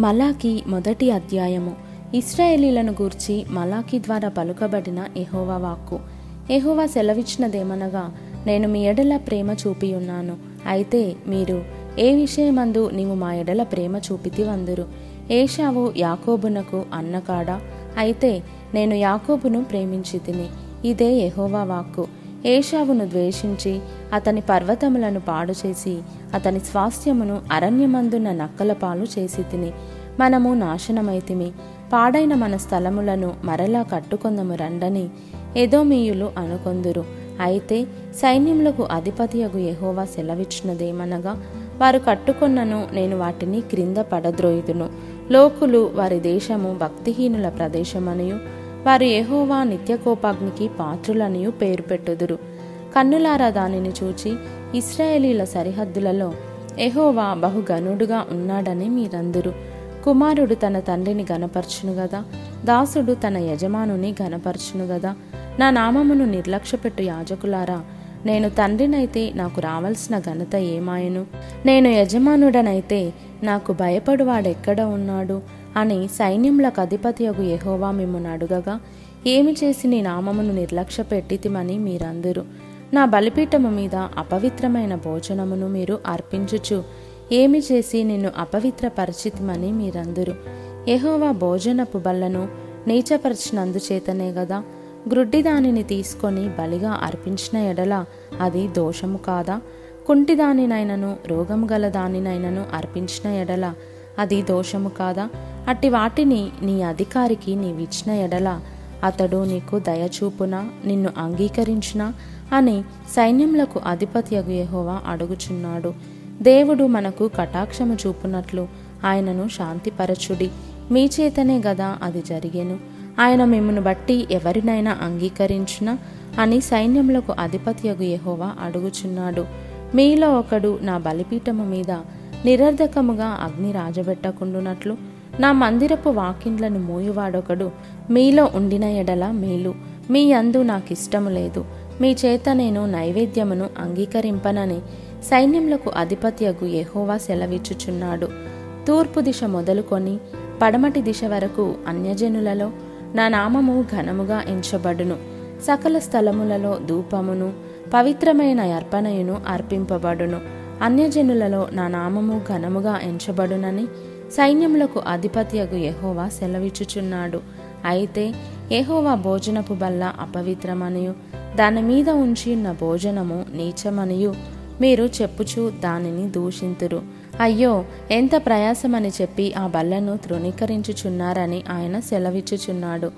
మలాకి 0.00 0.62
మొదటి 0.66 1.10
అధ్యాయము. 1.10 1.72
ఇస్రాయేలీలను 2.14 2.92
గూర్చి 2.92 3.44
మలాకి 3.50 3.98
ద్వారా 3.98 4.28
పలుకబడిన 4.28 5.06
ఎహోవా 5.16 5.56
వాక్కు. 5.56 5.98
ఎహోవా 6.50 6.86
సెలవిచ్చినదేమనగా 6.86 8.14
నేను 8.46 8.68
మీ 8.68 8.86
ఎడల 8.86 9.16
ప్రేమ 9.16 9.52
చూపి 9.52 9.94
ఉన్నాను 9.94 10.36
అయితే 10.66 11.14
మీరు 11.28 11.64
ఏ 11.98 12.14
విషయమందు 12.14 12.90
నీవు 12.90 13.14
మా 13.14 13.34
ఎడల 13.34 13.62
ప్రేమ 13.62 13.96
చూపితి 13.96 14.42
వందురు? 14.42 14.84
ఏషావు 15.30 15.92
యాకోబునకు 15.96 16.84
అన్నకాడా? 16.94 17.60
అయితే 17.98 18.42
నేను 18.74 18.94
యాకోబును 18.94 19.64
ప్రేమించి 19.64 20.18
తిని 20.18 20.48
ఇదే 20.88 21.12
ఎహోవా 21.14 21.64
వాక్కు. 21.64 22.06
ఏషావును 22.46 23.08
ద్వేషించి 23.08 23.80
అతని 24.12 24.40
పర్వతములను 24.40 25.20
పాడు 25.20 25.52
చేసి 25.66 25.98
అతని 26.34 26.60
స్వాస్థ్యమును 26.60 27.40
అరణ్యమందున్న 27.52 28.32
నక్కల 28.32 28.72
పాలు 28.72 29.06
చేసి 29.18 29.42
తిని 29.42 29.72
మనము 30.20 30.54
నాశనమైతిమి. 30.54 31.52
పాడైన 31.92 32.34
మన 32.34 32.56
స్థలములను 32.56 33.34
మరలా 33.44 33.82
కట్టుకొందము 33.82 34.54
రండని 34.54 35.08
ఎదోమీయులు 35.56 36.30
అనుకొందురు. 36.38 37.04
అయితే 37.40 37.84
సైన్యములకు 38.14 38.82
అధిపతియగు 38.82 39.58
యహోవా 39.58 40.04
సెలవిచ్చినదేమనగా 40.04 41.42
వారు 41.78 41.98
కట్టుకొన్నను 41.98 42.86
నేను 42.92 43.18
వాటిని 43.18 43.60
క్రింద 43.60 43.96
పడద్రోయుదును. 43.96 44.88
లోకులు 45.30 45.90
వారి 45.94 46.20
దేశము 46.20 46.78
భక్తిహీనుల 46.80 47.48
ప్రదేశమనియు. 47.48 48.63
వారు 48.86 49.04
ఏహోవా 49.04 49.64
నిత్యకోపాగ్నికి 49.64 50.68
పాత్రులనియు 50.68 51.50
పేరు 51.50 51.82
పెట్టుదురు. 51.82 52.38
కన్నులారా 52.96 53.50
దానిని 53.50 53.88
చూచి 53.88 54.36
ఇస్రాయేలీల 54.74 55.44
సరిహద్దులలో 55.44 56.32
ఎహోవా 56.78 57.34
బహుగనుడుగా 57.34 58.26
ఉన్నాడని 58.30 58.88
మీరందరు. 58.88 59.52
కుమారుడు 60.04 60.54
తన 60.54 60.80
తండ్రిని 60.80 61.26
గనపరచును 61.32 61.92
గదా 61.92 62.24
దాసుడు 62.64 63.12
తన 63.12 63.36
యజమానుని 63.36 64.14
గనపరచును 64.22 64.84
గదా. 64.84 65.14
నా 65.58 65.70
నామమును 65.70 66.24
నిర్లక్ష్యపెట్టు 66.24 67.02
యాజకులారా 67.02 67.82
నేను 68.26 68.48
తండ్రినైతే 68.48 69.32
నాకు 69.34 69.60
రావాల్సిన 69.60 70.18
ఘనత 70.18 70.56
ఏమాయను? 70.56 71.26
నేను 71.66 71.88
యజమానుడనైతే 71.88 73.12
నాకు 73.42 73.72
భయపడువాడెక్కడ 73.72 74.80
ఉన్నాడు? 74.80 75.63
అని 75.76 76.08
సైన్యములకు 76.08 76.80
అధిపతియగు 76.80 77.42
యహోవా 77.42 77.90
మిమ్మను 77.90 78.32
అడుగగా 78.32 78.80
ఏమి 79.26 79.52
చేసి 79.52 79.88
నీ 79.88 80.02
నామమును 80.02 80.54
నిర్లక్ష్య 80.54 81.02
పెట్టితిమని 81.02 81.78
మీరందరూ. 81.78 82.42
నా 82.94 83.04
బలిపీఠము 83.04 83.70
మీద 83.70 83.94
అపవిత్రమైన 83.94 84.94
భోజనమును 84.94 85.68
మీరు 85.68 85.98
అర్పించుచు 86.06 86.84
ఏమి 87.32 87.58
చేసి 87.58 88.04
నిన్ను 88.04 88.30
అపవిత్రపరిచితిమని 88.36 89.72
మీరందరూ. 89.72 90.32
ఎహోవా 90.88 91.30
భోజనపు 91.32 91.98
బల్లను 91.98 92.48
నీచపరిచినందుచేతనే 92.86 94.30
గదా 94.30 94.62
గ్రుడ్డి 95.08 95.42
దానిని 95.42 95.82
తీసుకొని 95.82 96.48
బలిగా 96.48 96.90
అర్పించిన 96.90 97.62
ఎడల 97.62 98.04
అది 98.40 98.68
దోషము 98.68 99.18
కాదా? 99.18 99.60
కుంటి 100.06 100.34
దానినైనను 100.34 101.16
రోగము 101.26 101.68
గల 101.72 101.88
దానినైనను 101.88 102.64
అర్పించిన 102.74 103.32
ఎడల 103.32 103.74
అది 104.18 104.42
దోషము 104.42 104.88
కాదా? 104.88 105.28
అట్టి 105.68 105.88
వాటిని 105.88 106.48
నీ 106.62 106.82
అధికారికి 106.82 107.56
నీవిచ్చిన 107.56 108.12
ఎడల 108.12 108.60
అతడు 109.04 109.44
నీకు 109.44 109.78
దయచూపున 109.78 110.68
నిన్ను 110.84 111.10
అంగీకరించునా 111.18 112.12
అని 112.52 112.82
సైన్యములకు 113.08 113.80
అధిపత్యగు 113.86 114.50
యహోవా 114.50 115.00
అడుగుచున్నాడు. 115.06 115.94
దేవుడు 116.42 116.84
మనకు 116.84 117.30
కటాక్షము 117.38 117.96
చూపునట్లు 118.06 118.68
ఆయనను 119.04 119.48
శాంతిపరచుడి. 119.48 120.50
మీ 120.90 121.10
చేతనే 121.20 121.62
గదా 121.66 121.98
అది 122.02 122.22
జరిగెను. 122.22 122.78
ఆయన 123.20 123.44
మిమ్మను 123.44 123.82
బట్టి 123.82 124.26
ఎవరినైనా 124.30 124.98
అంగీకరించునా 125.02 125.98
అని 126.38 126.60
సైన్యములకు 126.60 127.34
అధిపత్యగు 127.38 128.02
యహోవా 128.02 128.52
అడుగుచున్నాడు. 128.60 129.44
మీలో 129.94 130.38
ఒకడు 130.38 130.78
నా 130.82 130.98
బలిపీఠము 130.98 131.64
మీద 131.64 131.90
నిరర్ధకముగా 132.44 133.26
అగ్ని 133.26 133.72
రాజబెట్టకుండునట్లు 133.72 135.13
నా 135.40 135.52
మందిరపు 135.52 136.08
వాకిండ్లను 136.08 136.78
మూయువాడొకడు. 136.78 137.70
మీలో 138.10 138.50
ఉండిన 138.54 138.84
ఎడల 138.84 139.30
మేలు. 139.30 139.74
మీ 140.10 140.32
అందు 140.32 140.62
నాకిష్టము 140.62 141.30
లేదు. 141.30 141.64
మీ 142.00 142.16
చేత 142.24 142.48
నేను 142.52 142.86
నైవేద్యమును 142.86 143.66
అంగీకరింపనని 143.78 144.80
సైన్యములకు 145.22 145.90
అధిపత్యగు 145.96 146.64
ఎహోవా 146.64 147.18
సెలవిచ్చుచున్నాడు. 147.18 148.28
తూర్పు 148.86 149.20
దిశ 149.20 149.44
మొదలుకొని 149.44 150.18
పడమటి 150.62 151.02
దిశ 151.02 151.24
వరకు 151.24 151.74
అన్యజనులలో 151.86 152.70
నా 153.14 153.28
నామము 153.28 153.84
ఘనముగా 153.92 154.42
ఎంచబడును. 154.48 155.16
సకల 155.62 155.98
స్థలములలో 155.98 156.78
ధూపమును 156.86 157.52
పవిత్రమైన 157.94 158.60
అర్పణయును 158.60 159.40
అర్పింపబడును. 159.48 160.40
అన్యజనులలో 160.82 161.68
నా 161.72 161.88
నామము 161.88 162.40
ఘనముగా 162.48 163.00
ఎంచబడునని 163.02 163.86
సైన్యములకు 164.34 165.02
అధిపత్యగు 165.06 165.76
యహోవా 165.76 166.28
సెలవిచ్చుచున్నాడు. 166.28 167.40
అయితే 167.84 168.34
ఎహోవా 168.72 169.14
భోజనపు 169.14 169.74
బల్ల 169.74 170.12
అపవిత్రమనియు 170.20 171.14
దాని 171.56 171.82
మీద 171.82 172.10
ఉంచి 172.10 172.54
ఉన్న 172.54 172.72
భోజనము 172.72 173.44
నీచమనియు. 173.54 174.34
మీరు 174.80 175.04
చెప్పుచు 175.04 175.72
దానిని 175.80 176.30
దూషింతురు. 176.30 177.02
అయ్యో 177.40 177.84
ఎంత 178.10 178.30
ప్రయాసమని 178.36 179.08
చెప్పి 179.08 179.54
ఆ 179.54 179.66
బల్లను 179.66 180.16
తృణీకరించుచున్నారని 180.16 181.62
ఆయన 181.70 182.00
సెలవిచ్చుచున్నాడు. 182.00 183.10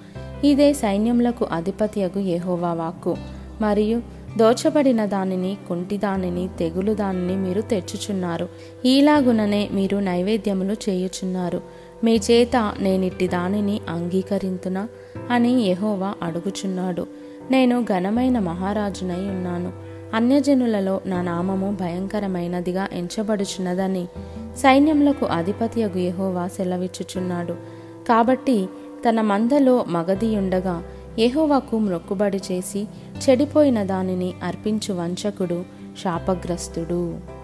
ఇదే 0.45 0.73
సైన్యములకు 0.73 1.45
అధిపత్యగు 1.53 2.19
ఎహోవా 2.19 2.73
వాక్కు. 2.73 3.17
మరియు 3.61 4.03
దోచబడిన 4.37 5.05
దానిని 5.05 5.57
కుంటి 5.69 5.97
దానిని 5.97 6.49
తెగులు 6.59 6.95
దానిని 6.95 7.37
మీరు 7.37 7.61
తెచ్చుచున్నారు. 7.61 8.49
ఈలాగుననే 8.85 9.69
మీరు 9.73 9.97
నైవేద్యములు 9.97 10.73
చేయుచున్నారు. 10.73 11.61
మీ 12.05 12.21
చేత 12.31 12.73
నేనిట్టి 12.81 13.29
దానిని 13.29 13.81
అంగీకరింతునా 13.89 14.89
అని 15.31 15.63
యహోవా 15.63 16.15
అడుగుచున్నాడు. 16.23 17.07
నేను 17.51 17.83
ఘనమైన 17.83 18.39
మహారాజునై 18.39 19.29
ఉన్నాను. 19.29 19.73
అన్యజనులలో 20.15 21.01
నా 21.07 21.23
నామము 21.23 21.77
భయంకరమైనదిగా 21.81 22.89
ఎంచబడుచున్నదని. 22.93 24.07
సైన్యములకు 24.57 25.27
అధిపతియగు 25.27 25.99
యహోవా 25.99 26.49
సెలవిచ్చుచున్నాడు. 26.49 27.53
కాబట్టి 28.09 28.69
తన 29.09 29.21
మందలో 29.21 29.85
మగదియుండగా 29.89 30.83
ఎహోవాకు 31.19 31.79
మొక్కుబడి 31.79 32.41
చేసి 32.53 32.87
చెడిపోయిన 33.19 33.83
దానిని 33.83 34.35
అర్పించు 34.43 34.95
వంచకుడు 34.95 35.65
శాపగ్రస్తుడు. 36.03 37.36